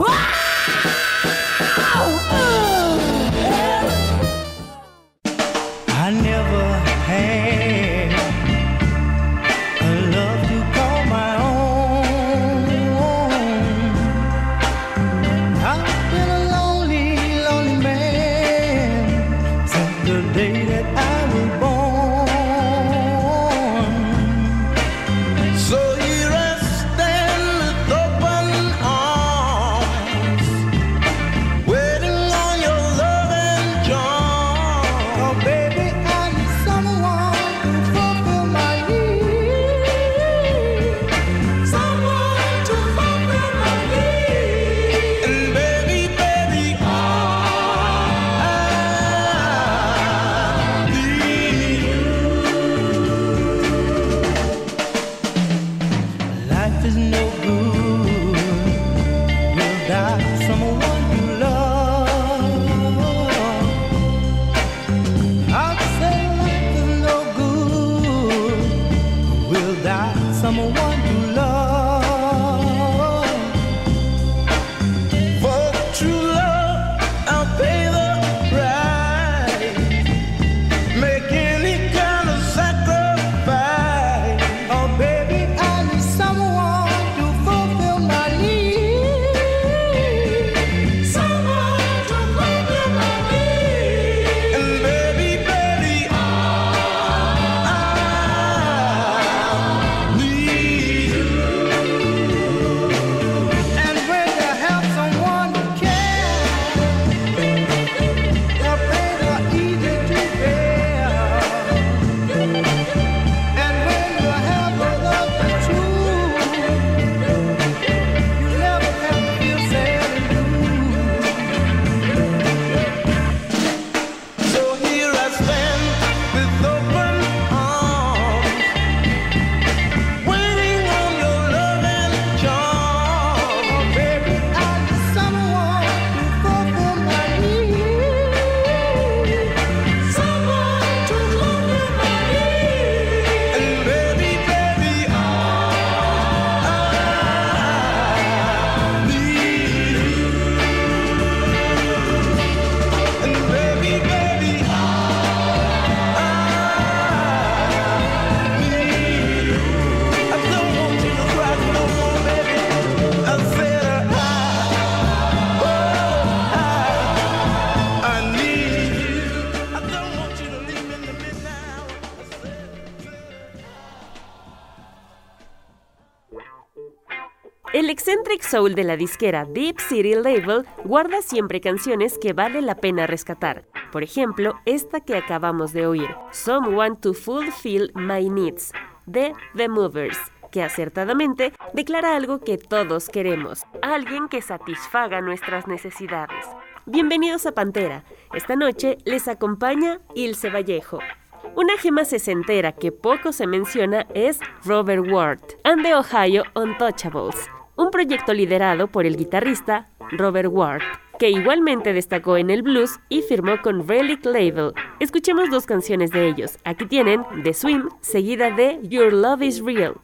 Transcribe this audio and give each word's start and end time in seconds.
I 0.00 0.37
soul 178.50 178.74
de 178.74 178.84
la 178.84 178.96
disquera 178.96 179.44
Deep 179.44 179.78
City 179.78 180.14
Label 180.14 180.64
guarda 180.84 181.20
siempre 181.20 181.60
canciones 181.60 182.18
que 182.18 182.32
vale 182.32 182.62
la 182.62 182.76
pena 182.76 183.06
rescatar. 183.06 183.64
Por 183.92 184.02
ejemplo, 184.02 184.54
esta 184.64 185.00
que 185.00 185.16
acabamos 185.16 185.72
de 185.72 185.86
oír, 185.86 186.08
Someone 186.30 186.96
to 186.96 187.12
Fulfill 187.12 187.92
My 187.94 188.28
Needs, 188.28 188.72
de 189.06 189.32
The 189.54 189.68
Movers, 189.68 190.18
que 190.50 190.62
acertadamente 190.62 191.52
declara 191.74 192.16
algo 192.16 192.40
que 192.40 192.56
todos 192.56 193.08
queremos, 193.08 193.64
alguien 193.82 194.28
que 194.28 194.40
satisfaga 194.40 195.20
nuestras 195.20 195.66
necesidades. 195.66 196.46
Bienvenidos 196.86 197.44
a 197.44 197.52
Pantera. 197.52 198.04
Esta 198.32 198.56
noche 198.56 198.96
les 199.04 199.28
acompaña 199.28 200.00
Ilse 200.14 200.48
Vallejo. 200.48 201.00
Una 201.54 201.76
gema 201.76 202.04
sesentera 202.04 202.72
que 202.72 202.92
poco 202.92 203.32
se 203.32 203.46
menciona 203.46 204.06
es 204.14 204.40
Robert 204.64 205.06
Ward 205.10 205.40
and 205.64 205.82
the 205.82 205.94
Ohio 205.94 206.44
Untouchables, 206.54 207.36
un 207.78 207.90
proyecto 207.90 208.34
liderado 208.34 208.88
por 208.88 209.06
el 209.06 209.16
guitarrista 209.16 209.88
Robert 210.10 210.50
Ward, 210.50 210.82
que 211.18 211.30
igualmente 211.30 211.92
destacó 211.92 212.36
en 212.36 212.50
el 212.50 212.62
blues 212.62 212.98
y 213.08 213.22
firmó 213.22 213.62
con 213.62 213.86
Relic 213.88 214.24
Label. 214.26 214.72
Escuchemos 215.00 215.48
dos 215.48 215.64
canciones 215.64 216.10
de 216.10 216.28
ellos. 216.28 216.58
Aquí 216.64 216.86
tienen 216.86 217.24
The 217.44 217.54
Swim, 217.54 217.88
seguida 218.00 218.50
de 218.50 218.80
Your 218.82 219.12
Love 219.12 219.42
is 219.42 219.64
Real. 219.64 219.94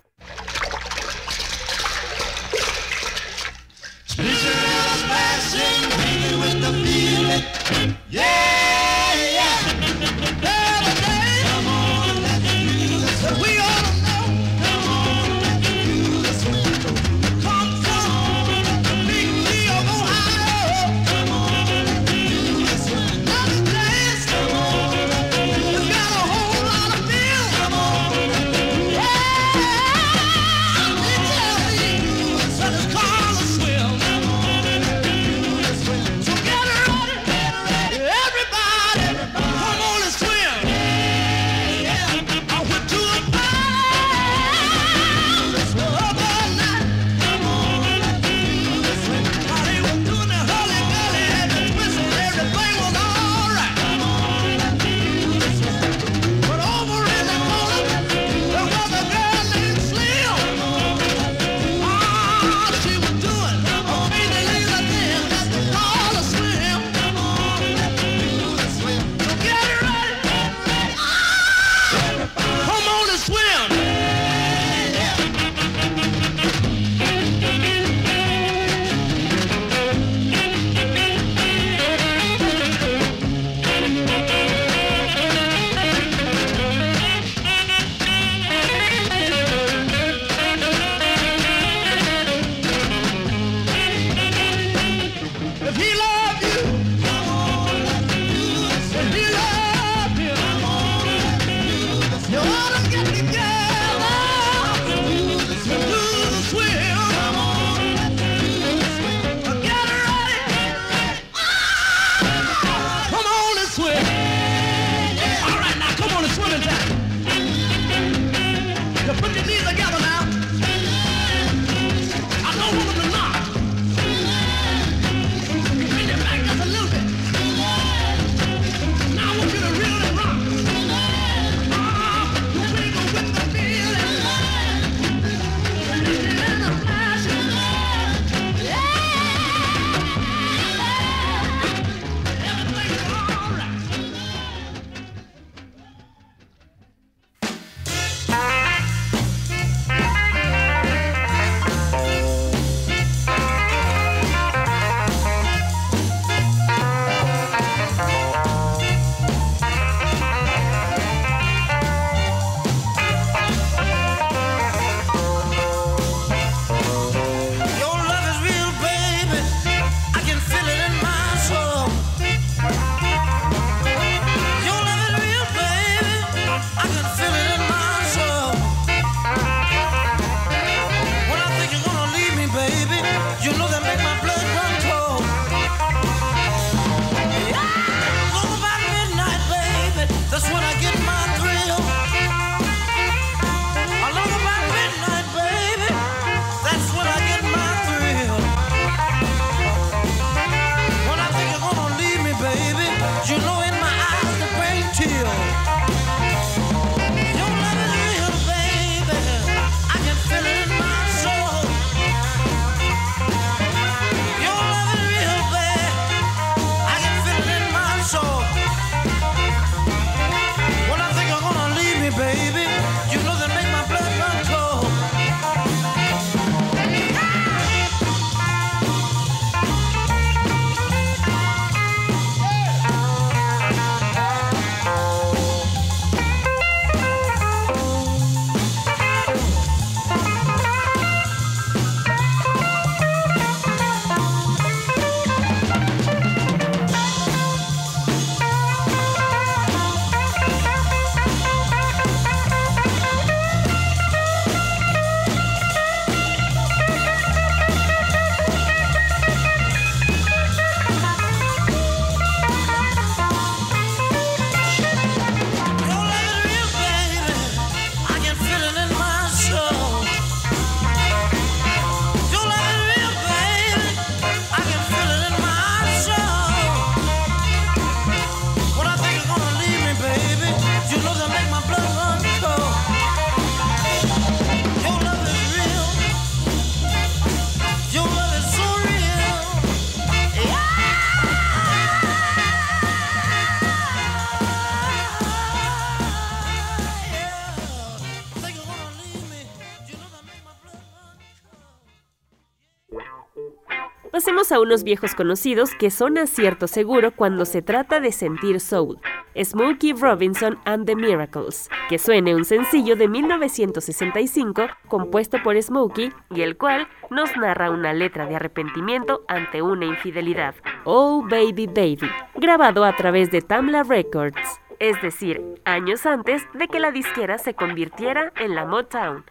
A 304.51 304.61
unos 304.61 304.85
viejos 304.85 305.15
conocidos 305.15 305.75
que 305.75 305.91
son 305.91 306.19
acierto 306.19 306.67
seguro 306.67 307.13
cuando 307.13 307.47
se 307.47 307.63
trata 307.63 307.99
de 308.01 308.13
sentir 308.13 308.61
soul. 308.61 308.99
Smokey 309.43 309.95
Robinson 309.95 310.59
and 310.67 310.85
the 310.87 310.95
Miracles, 310.95 311.71
que 311.89 311.99
suene 311.99 312.35
un 312.35 312.45
sencillo 312.45 312.95
de 312.95 313.09
1965 313.09 314.67
compuesto 314.89 315.43
por 315.43 315.61
Smokey 315.61 316.13
y 316.31 316.43
el 316.43 316.59
cual 316.59 316.89
nos 317.11 317.35
narra 317.39 317.71
una 317.71 317.95
letra 317.95 318.27
de 318.27 318.37
arrepentimiento 318.37 319.25
ante 319.29 319.63
una 319.63 319.87
infidelidad. 319.87 320.55
Oh 320.85 321.23
Baby 321.23 321.67
Baby, 321.67 322.11
grabado 322.35 322.85
a 322.85 322.95
través 322.95 323.31
de 323.31 323.41
Tamla 323.41 323.83
Records, 323.83 324.61
es 324.79 325.01
decir, 325.01 325.43
años 325.65 326.05
antes 326.05 326.43
de 326.53 326.69
que 326.69 326.81
la 326.81 326.91
disquera 326.93 327.39
se 327.39 327.55
convirtiera 327.55 328.31
en 328.37 328.55
la 328.55 328.67
Motown. 328.67 329.25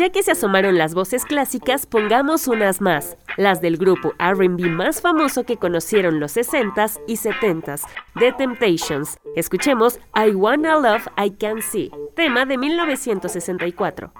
Ya 0.00 0.08
que 0.08 0.22
se 0.22 0.30
asomaron 0.30 0.78
las 0.78 0.94
voces 0.94 1.26
clásicas, 1.26 1.84
pongamos 1.84 2.48
unas 2.48 2.80
más, 2.80 3.18
las 3.36 3.60
del 3.60 3.76
grupo 3.76 4.14
RB 4.18 4.70
más 4.70 5.02
famoso 5.02 5.44
que 5.44 5.58
conocieron 5.58 6.20
los 6.20 6.38
60s 6.38 6.98
y 7.06 7.18
70s, 7.18 7.82
The 8.18 8.32
Temptations. 8.32 9.18
Escuchemos 9.36 10.00
I 10.16 10.30
Wanna 10.30 10.78
Love 10.78 11.06
I 11.22 11.32
Can 11.32 11.60
See, 11.60 11.90
tema 12.16 12.46
de 12.46 12.56
1964. 12.56 14.10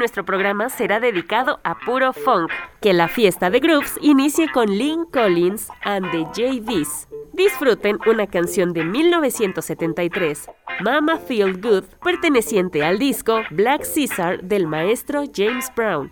nuestro 0.00 0.24
programa 0.24 0.70
será 0.70 0.98
dedicado 0.98 1.60
a 1.62 1.78
puro 1.78 2.12
funk. 2.12 2.50
Que 2.80 2.92
la 2.92 3.06
fiesta 3.06 3.50
de 3.50 3.60
grooves 3.60 3.98
inicie 4.00 4.50
con 4.50 4.66
Lynn 4.68 5.04
Collins 5.04 5.68
and 5.82 6.10
the 6.10 6.26
JVs. 6.34 7.06
Disfruten 7.34 7.98
una 8.06 8.26
canción 8.26 8.72
de 8.72 8.82
1973, 8.82 10.50
Mama 10.80 11.18
Feel 11.18 11.60
Good, 11.60 11.84
perteneciente 12.02 12.82
al 12.84 12.98
disco 12.98 13.42
Black 13.50 13.82
Caesar 13.94 14.42
del 14.42 14.66
maestro 14.66 15.24
James 15.32 15.70
Brown. 15.76 16.10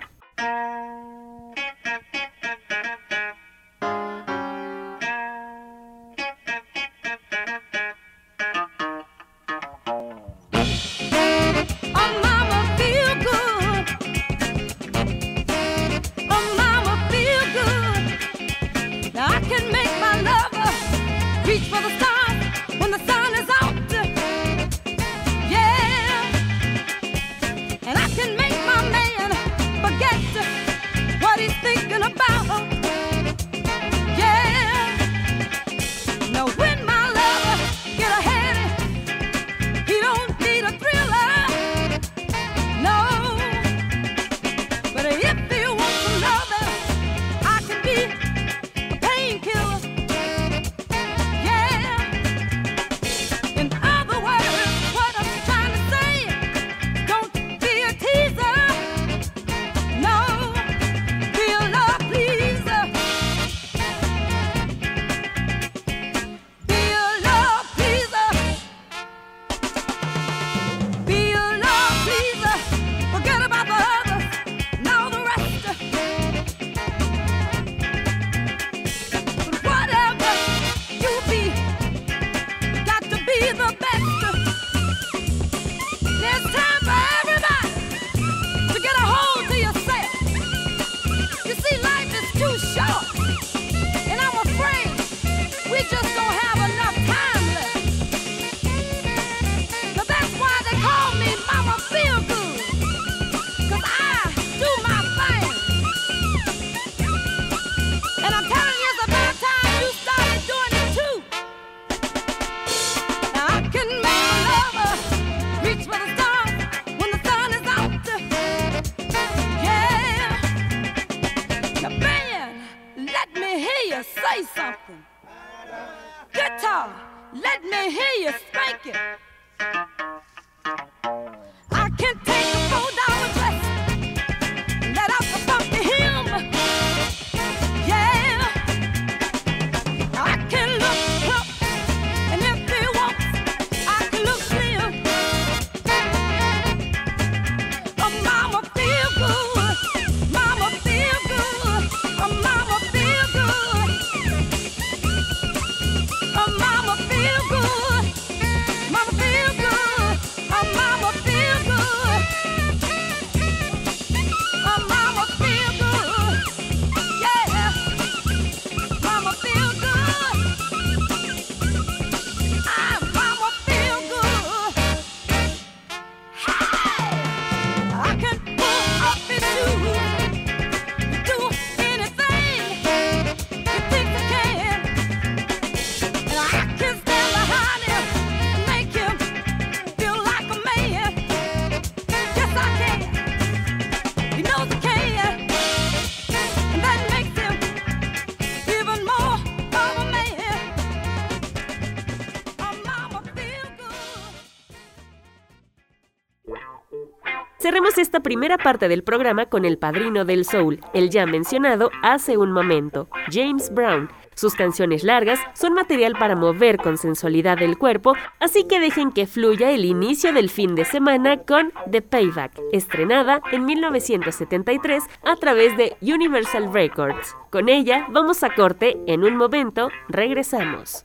esta 208.19 208.25
primera 208.25 208.59
parte 208.59 208.89
del 208.89 209.05
programa 209.05 209.47
con 209.47 209.65
el 209.65 209.79
padrino 209.79 210.25
del 210.25 210.45
soul, 210.45 210.81
el 210.93 211.09
ya 211.09 211.25
mencionado 211.25 211.93
hace 212.03 212.37
un 212.37 212.51
momento, 212.51 213.09
James 213.31 213.73
Brown. 213.73 214.11
Sus 214.35 214.57
canciones 214.57 215.05
largas 215.05 215.39
son 215.55 215.75
material 215.75 216.15
para 216.19 216.35
mover 216.35 216.79
con 216.79 216.99
sensualidad 216.99 217.63
el 217.63 217.79
cuerpo, 217.79 218.15
así 218.41 218.65
que 218.65 218.81
dejen 218.81 219.13
que 219.13 219.29
fluya 219.29 219.71
el 219.71 219.85
inicio 219.85 220.33
del 220.33 220.51
fin 220.51 220.75
de 220.75 220.85
semana 220.85 221.37
con 221.37 221.73
The 221.89 222.03
Payback, 222.03 222.59
estrenada 222.73 223.41
en 223.53 223.65
1973 223.67 225.05
a 225.23 225.37
través 225.37 225.77
de 225.77 225.97
Universal 226.03 226.73
Records. 226.73 227.37
Con 227.51 227.69
ella 227.69 228.09
vamos 228.11 228.43
a 228.43 228.53
corte, 228.53 228.99
en 229.07 229.23
un 229.23 229.37
momento 229.37 229.91
regresamos. 230.09 231.05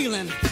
feeling. 0.00 0.49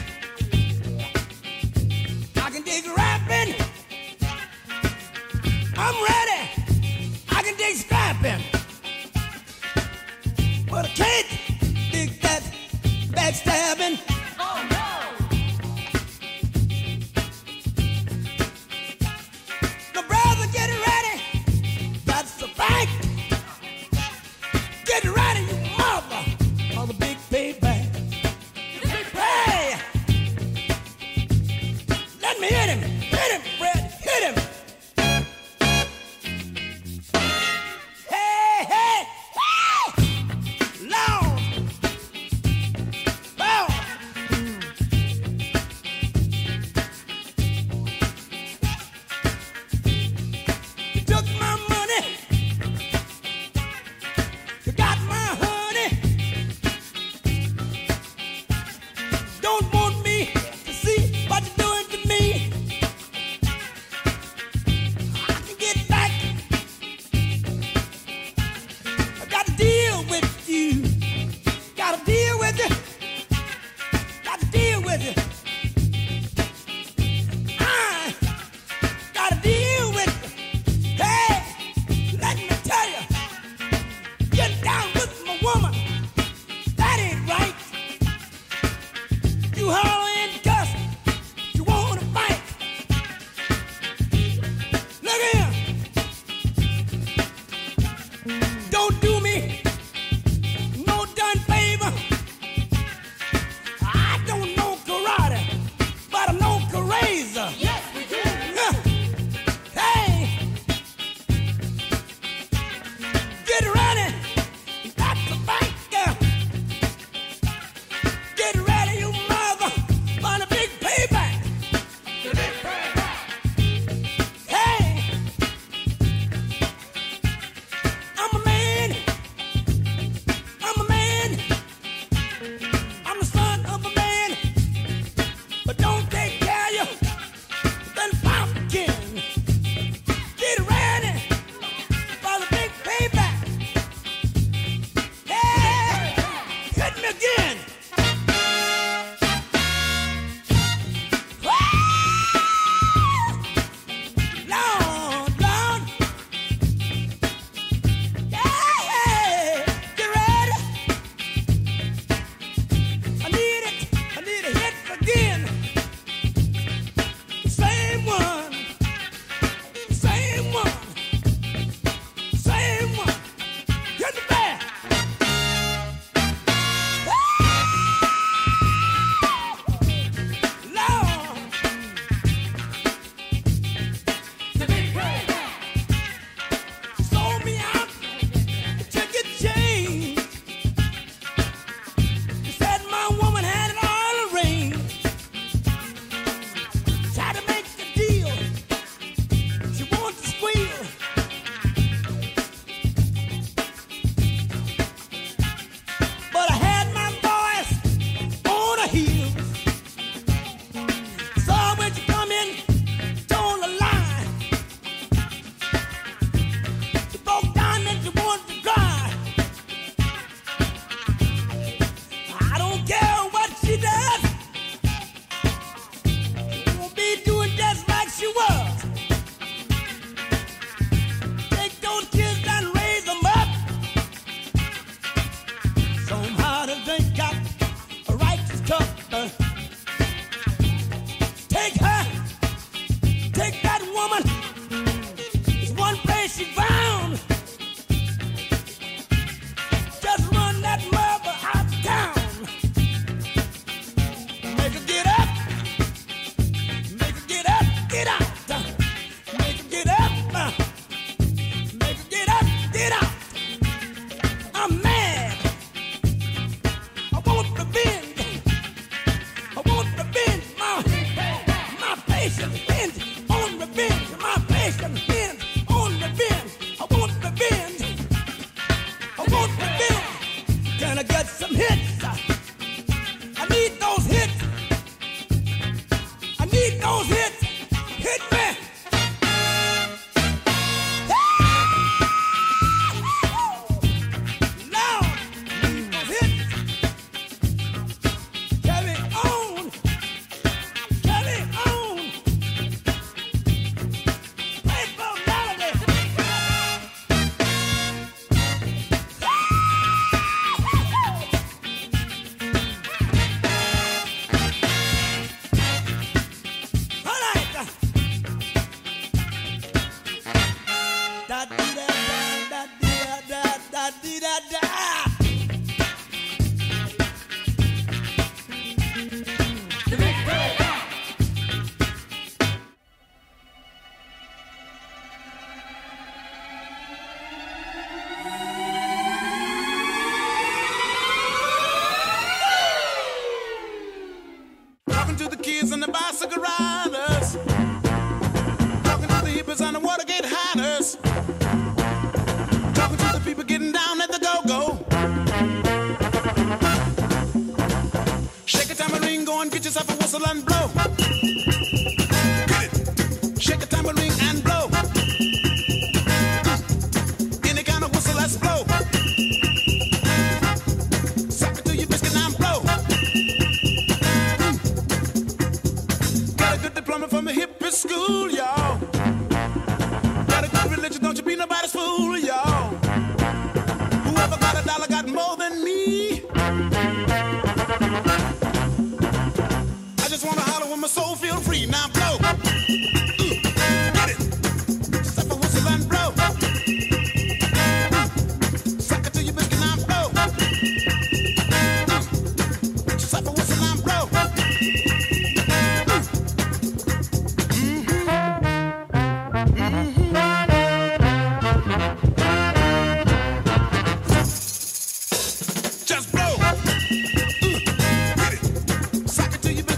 do 419.48 419.54
you 419.54 419.77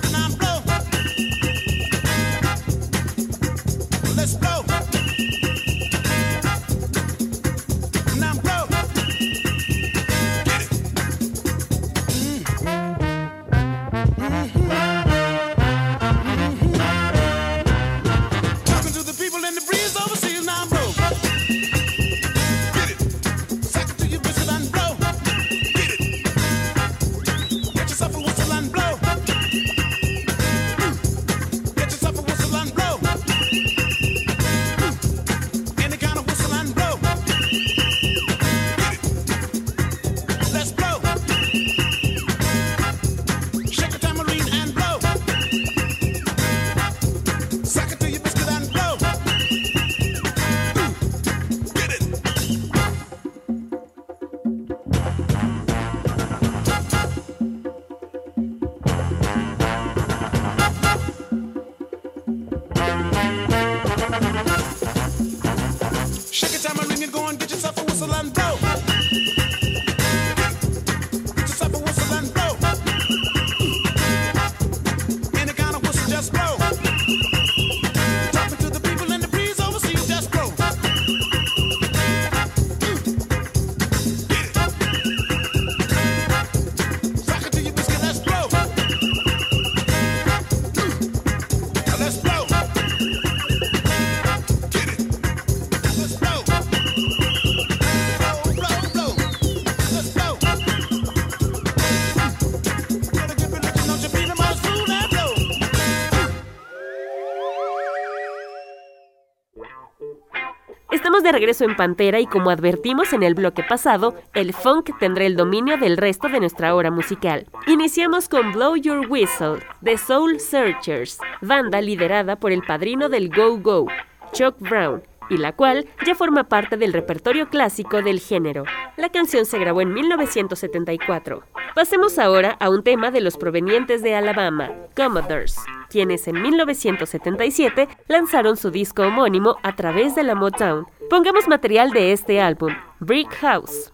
Estamos 111.00 111.22
de 111.22 111.32
regreso 111.32 111.64
en 111.64 111.76
Pantera 111.76 112.20
y 112.20 112.26
como 112.26 112.50
advertimos 112.50 113.14
en 113.14 113.22
el 113.22 113.32
bloque 113.34 113.62
pasado, 113.62 114.14
el 114.34 114.52
funk 114.52 114.90
tendrá 114.98 115.24
el 115.24 115.34
dominio 115.34 115.78
del 115.78 115.96
resto 115.96 116.28
de 116.28 116.40
nuestra 116.40 116.74
hora 116.74 116.90
musical. 116.90 117.46
Iniciamos 117.66 118.28
con 118.28 118.52
Blow 118.52 118.76
Your 118.76 119.06
Whistle, 119.08 119.60
de 119.80 119.96
Soul 119.96 120.38
Searchers, 120.38 121.18
banda 121.40 121.80
liderada 121.80 122.36
por 122.36 122.52
el 122.52 122.62
padrino 122.62 123.08
del 123.08 123.30
go-go, 123.30 123.86
Chuck 124.34 124.58
Brown, 124.58 125.02
y 125.30 125.38
la 125.38 125.52
cual 125.52 125.86
ya 126.04 126.14
forma 126.14 126.44
parte 126.44 126.76
del 126.76 126.92
repertorio 126.92 127.48
clásico 127.48 128.02
del 128.02 128.20
género. 128.20 128.64
La 128.98 129.08
canción 129.08 129.46
se 129.46 129.58
grabó 129.58 129.80
en 129.80 129.94
1974. 129.94 131.42
Pasemos 131.74 132.18
ahora 132.18 132.58
a 132.60 132.68
un 132.68 132.82
tema 132.82 133.10
de 133.10 133.22
los 133.22 133.38
provenientes 133.38 134.02
de 134.02 134.16
Alabama, 134.16 134.70
Commodores, 134.94 135.56
quienes 135.90 136.26
en 136.29 136.40
1977 136.40 137.88
lanzaron 138.09 138.57
su 138.57 138.70
disco 138.70 139.03
homónimo 139.03 139.57
a 139.62 139.76
través 139.76 140.14
de 140.14 140.22
la 140.22 140.35
Motown. 140.35 140.87
Pongamos 141.11 141.48
material 141.48 141.90
de 141.90 142.12
este 142.12 142.40
álbum, 142.40 142.72
Brick 143.00 143.35
House. 143.40 143.92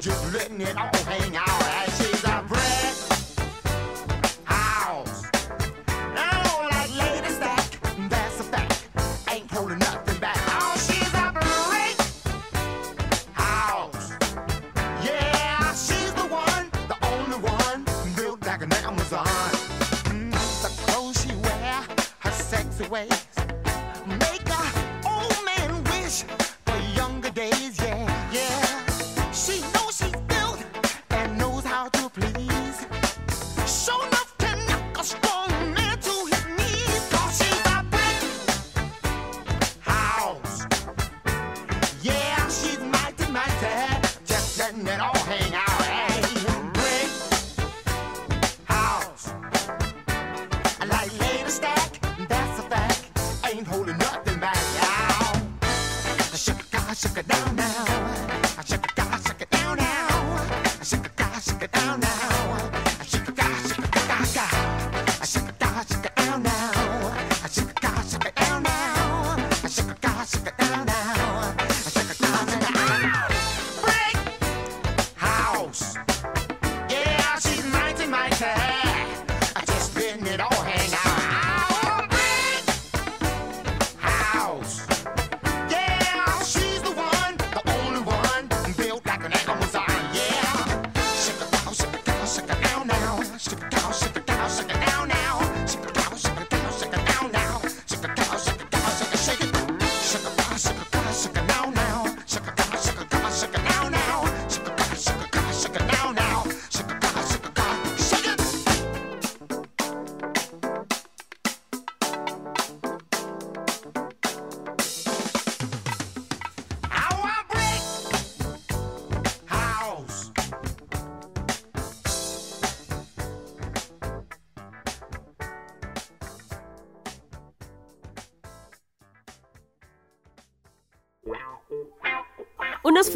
just 0.00 0.32
letting 0.32 0.60
it 0.62 0.76
out. 0.76 0.99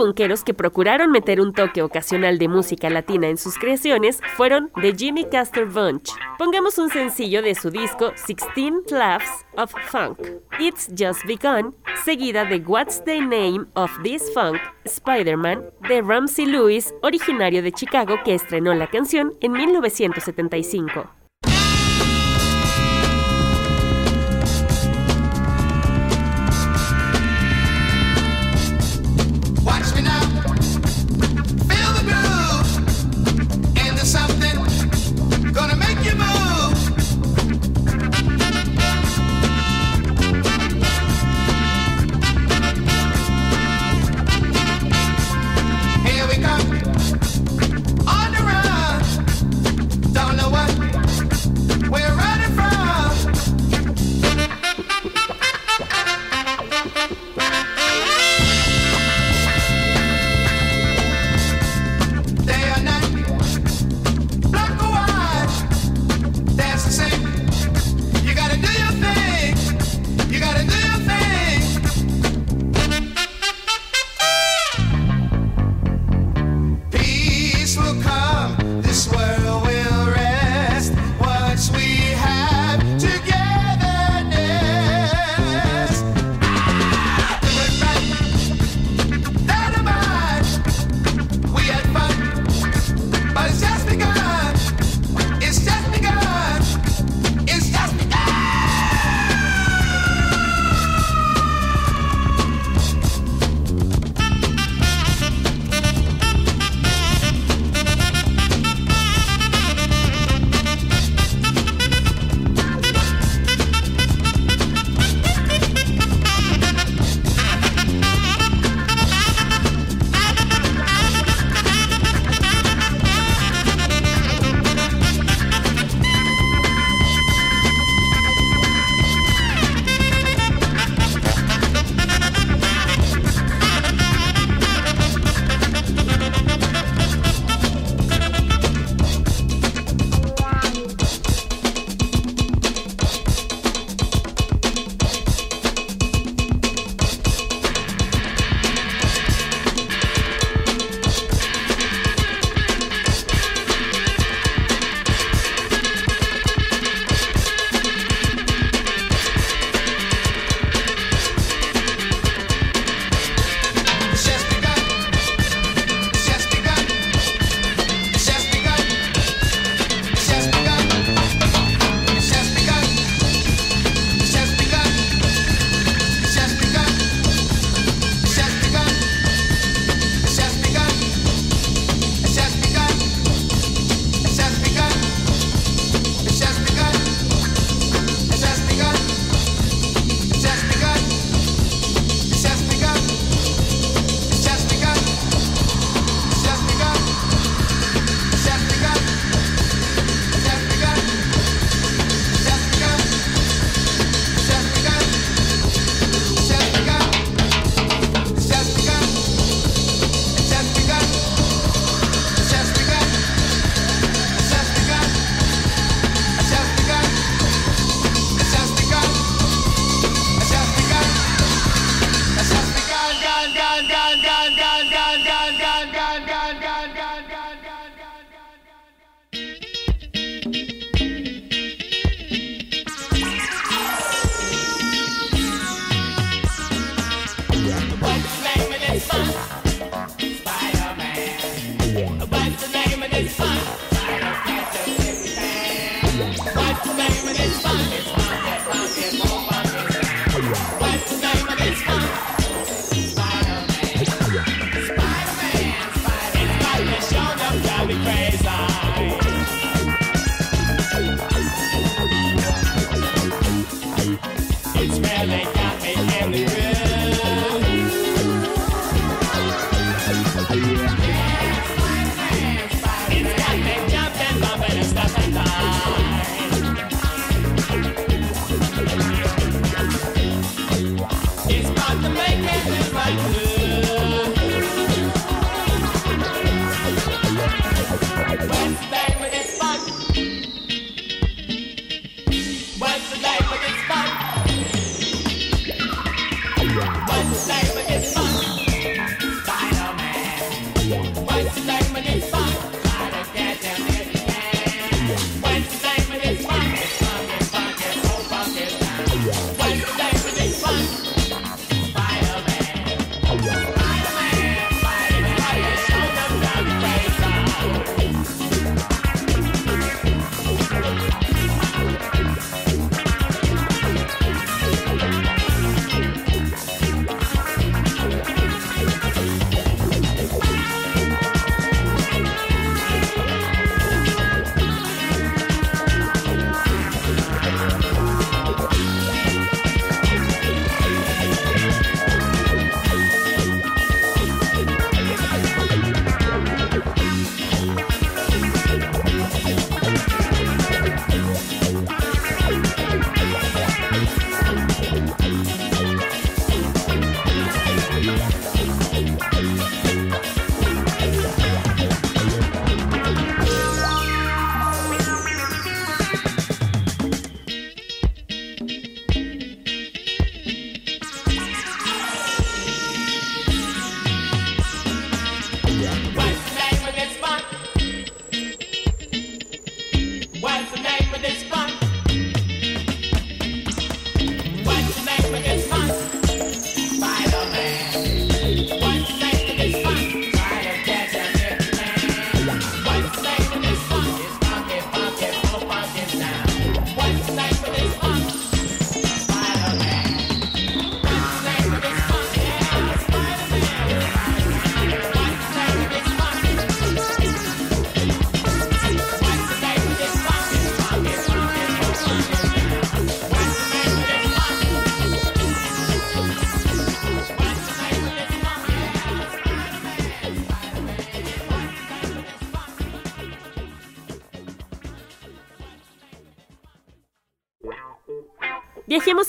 punkeros 0.05 0.45
que 0.45 0.53
procuraron 0.53 1.11
meter 1.11 1.41
un 1.41 1.55
toque 1.55 1.81
ocasional 1.81 2.37
de 2.37 2.47
música 2.47 2.91
latina 2.91 3.27
en 3.29 3.39
sus 3.39 3.57
creaciones 3.57 4.21
fueron 4.37 4.71
The 4.83 4.93
Jimmy 4.95 5.25
Castor 5.25 5.65
Bunch. 5.65 6.11
Pongamos 6.37 6.77
un 6.77 6.91
sencillo 6.91 7.41
de 7.41 7.55
su 7.55 7.71
disco 7.71 8.13
16 8.27 8.91
Laughs 8.91 9.47
of 9.57 9.73
Funk, 9.87 10.19
It's 10.61 10.91
Just 10.91 11.25
Begun, 11.25 11.75
seguida 12.05 12.45
de 12.45 12.59
What's 12.59 13.03
the 13.05 13.19
Name 13.19 13.65
of 13.73 13.91
This 14.03 14.31
Funk, 14.35 14.59
Spider-Man, 14.85 15.71
de 15.89 16.03
Ramsey 16.03 16.45
Lewis, 16.45 16.95
originario 17.01 17.63
de 17.63 17.73
Chicago, 17.73 18.17
que 18.27 18.35
estrenó 18.35 18.75
la 18.75 18.89
canción 18.89 19.33
en 19.41 19.53
1975. 19.53 21.24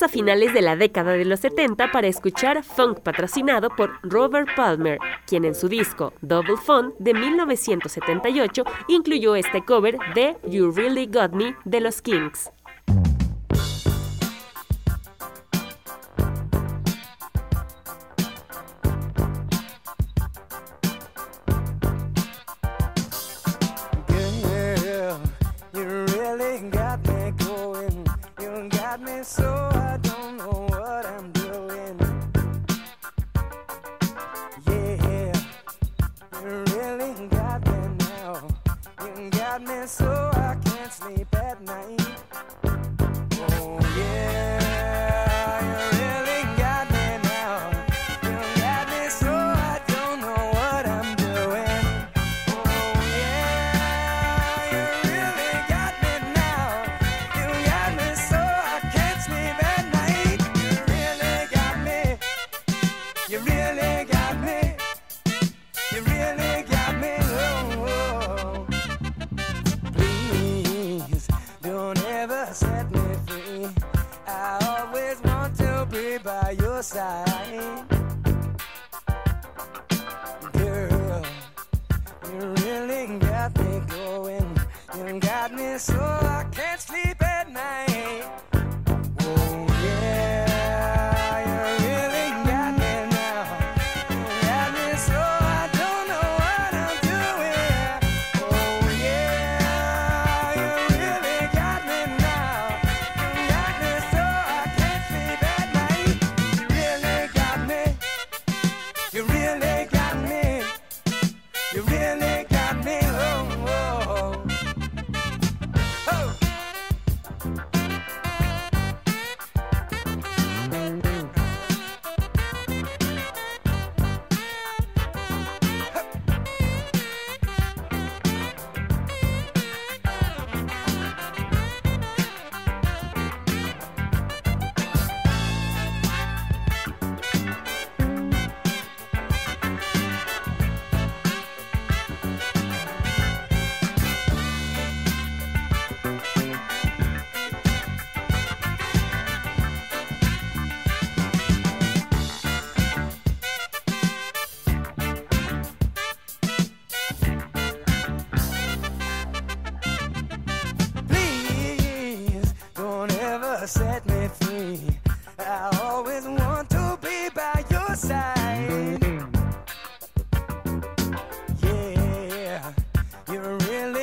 a 0.06 0.08
finales 0.08 0.54
de 0.54 0.62
la 0.62 0.76
década 0.76 1.14
de 1.14 1.26
los 1.26 1.40
70 1.40 1.92
para 1.92 2.08
escuchar 2.08 2.64
funk 2.64 3.00
patrocinado 3.00 3.70
por 3.70 3.92
Robert 4.04 4.48
Palmer, 4.56 5.00
quien 5.26 5.46
en 5.46 5.56
su 5.56 5.68
disco 5.68 6.14
Double 6.22 6.58
Fun 6.58 6.94
de 7.00 7.14
1978 7.14 8.64
incluyó 8.88 9.36
este 9.36 9.66
cover 9.66 9.98
de 10.14 10.38
You 10.48 10.72
Really 10.72 11.08
Got 11.08 11.34
Me 11.34 11.56
de 11.66 11.82
los 11.82 12.02
Kings. 12.02 12.52
side. 76.96 77.45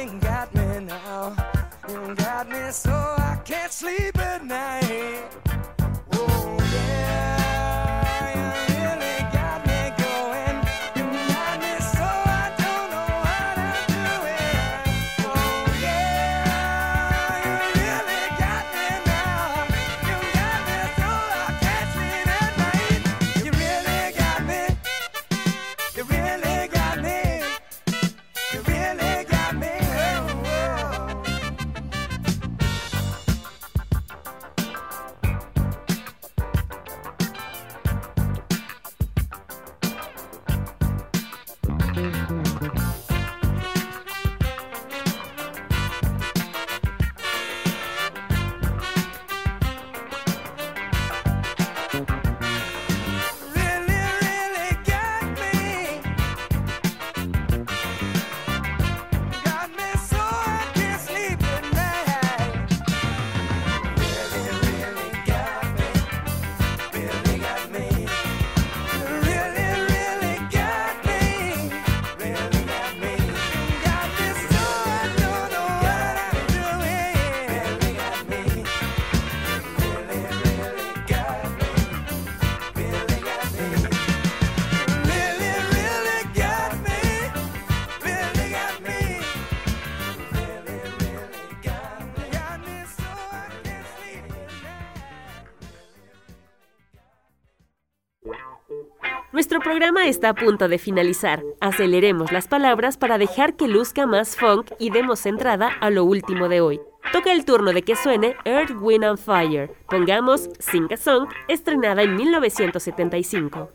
something 0.02 0.18
got 0.20 0.54
me 0.54 0.84
now. 0.86 1.34
You 1.88 2.14
got 2.14 2.48
me 2.48 2.70
so 2.70 2.90
I 2.90 3.38
can't 3.44 3.72
sleep 3.72 4.18
at 4.18 4.44
night. 4.44 4.81
Programa 99.82 100.06
está 100.06 100.28
a 100.28 100.34
punto 100.34 100.68
de 100.68 100.78
finalizar. 100.78 101.42
Aceleremos 101.60 102.30
las 102.30 102.46
palabras 102.46 102.96
para 102.96 103.18
dejar 103.18 103.56
que 103.56 103.66
luzca 103.66 104.06
más 104.06 104.36
funk 104.36 104.70
y 104.78 104.90
demos 104.90 105.26
entrada 105.26 105.72
a 105.80 105.90
lo 105.90 106.04
último 106.04 106.48
de 106.48 106.60
hoy. 106.60 106.80
Toca 107.12 107.32
el 107.32 107.44
turno 107.44 107.72
de 107.72 107.82
que 107.82 107.96
suene 107.96 108.36
Earth, 108.44 108.70
Wind 108.80 109.02
and 109.02 109.18
Fire. 109.18 109.74
Pongamos 109.88 110.50
Sing 110.60 110.86
a 110.92 110.96
Song, 110.96 111.26
estrenada 111.48 112.04
en 112.04 112.14
1975. 112.14 113.70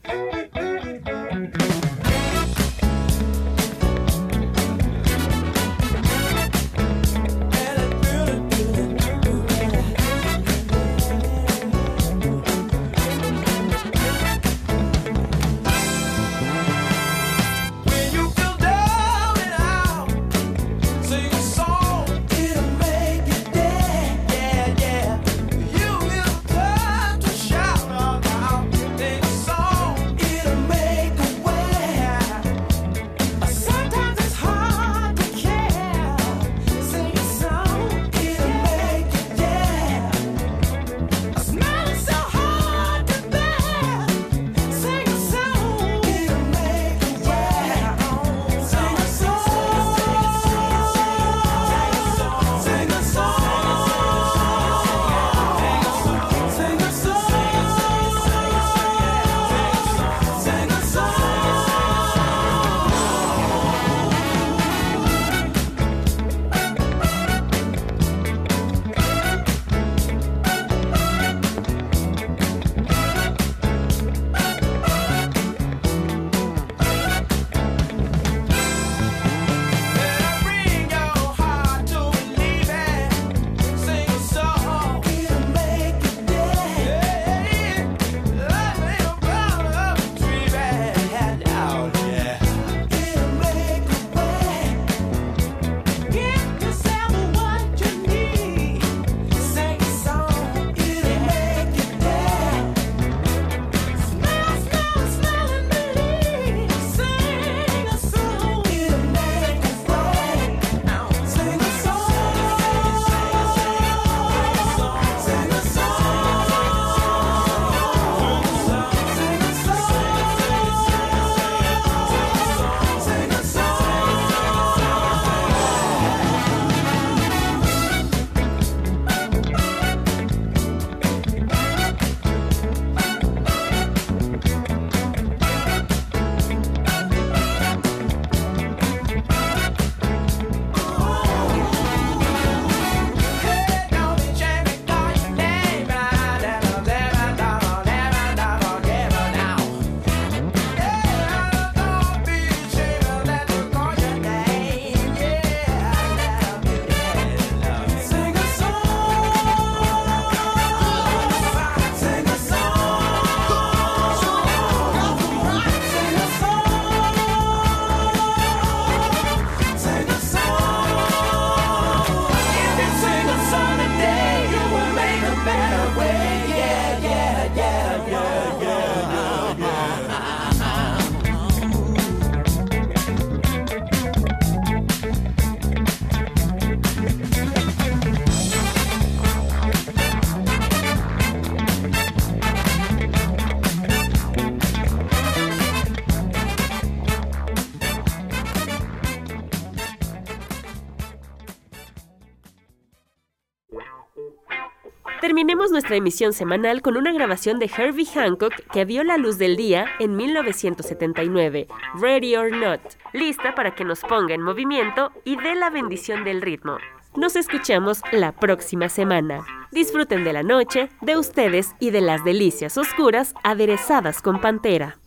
Terminemos 205.22 205.72
nuestra 205.72 205.96
emisión 205.96 206.32
semanal 206.32 206.82
con 206.82 206.96
una 206.96 207.12
grabación 207.12 207.58
de 207.58 207.72
Herbie 207.76 208.06
Hancock 208.06 208.54
que 208.72 208.86
vio 208.86 209.04
la 209.04 209.18
luz 209.18 209.40
del 209.40 209.56
día 209.56 209.88
en 210.00 210.16
1979, 210.16 211.68
Ready 212.00 212.36
or 212.36 212.52
Not, 212.52 212.82
lista 213.14 213.56
para 213.56 213.74
que 213.74 213.84
nos 213.84 214.02
ponga 214.02 214.36
en 214.36 214.42
movimiento 214.42 215.12
y 215.24 215.36
dé 215.38 215.56
la 215.56 215.72
bendición 215.72 216.24
del 216.24 216.42
ritmo. 216.42 216.78
Nos 217.16 217.36
escuchamos 217.36 218.02
la 218.12 218.32
próxima 218.32 218.90
semana. 218.90 219.44
Disfruten 219.72 220.24
de 220.24 220.34
la 220.34 220.44
noche, 220.44 220.90
de 221.02 221.18
ustedes 221.18 221.76
y 221.80 221.90
de 221.90 222.02
las 222.02 222.24
delicias 222.24 222.78
oscuras 222.78 223.34
aderezadas 223.44 224.22
con 224.22 224.40
pantera. 224.40 225.00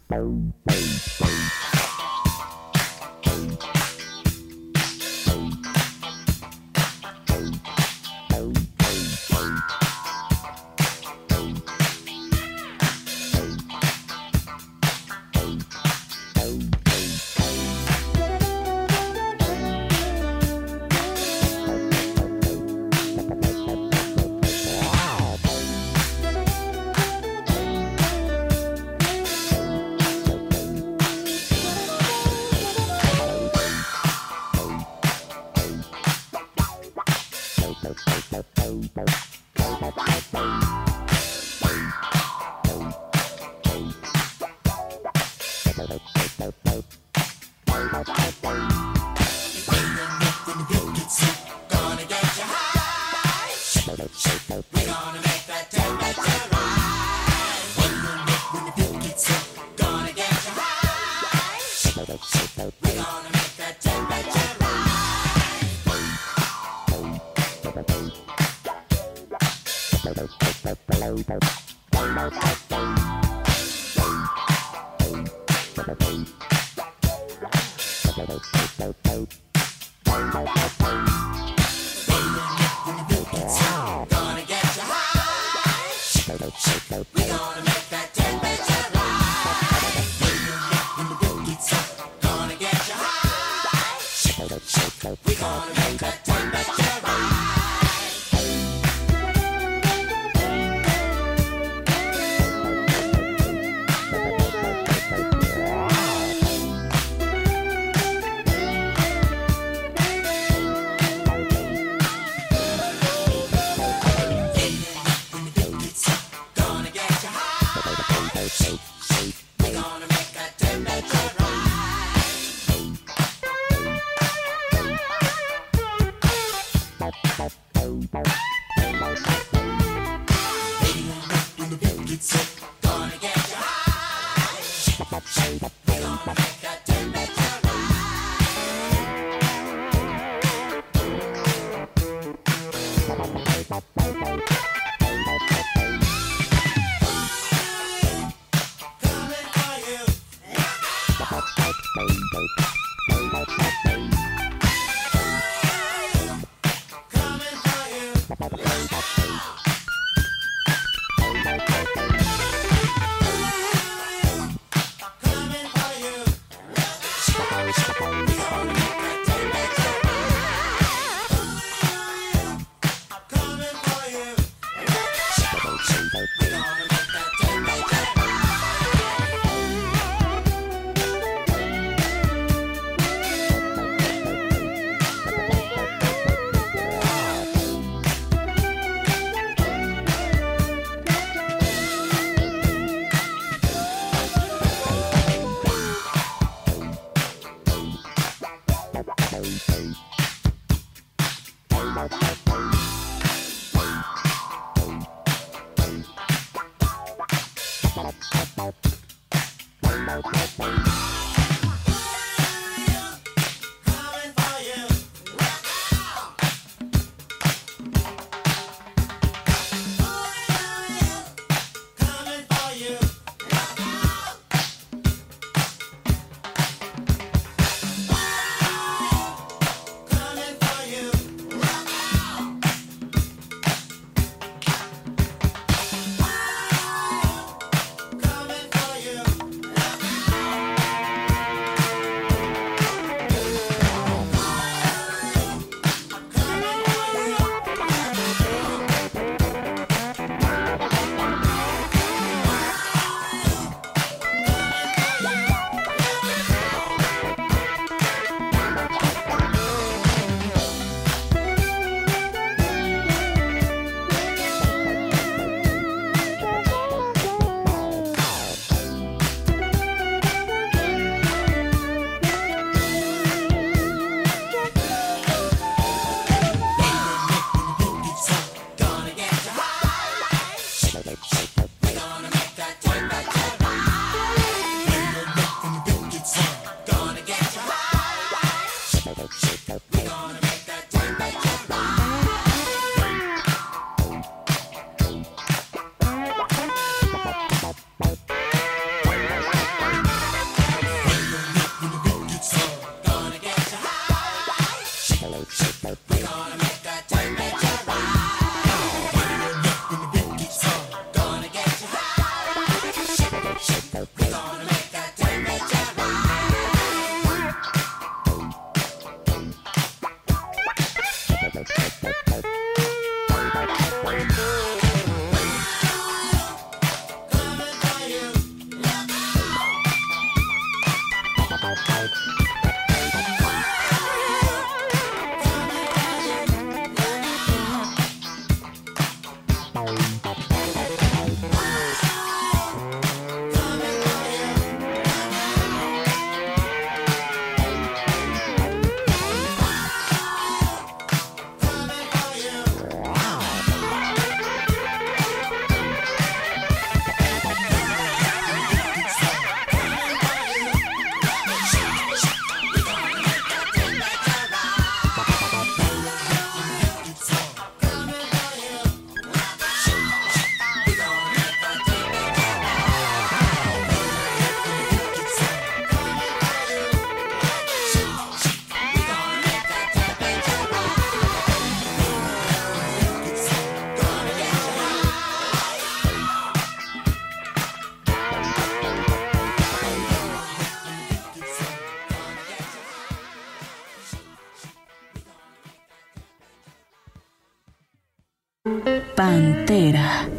Pantera. 399.71 400.30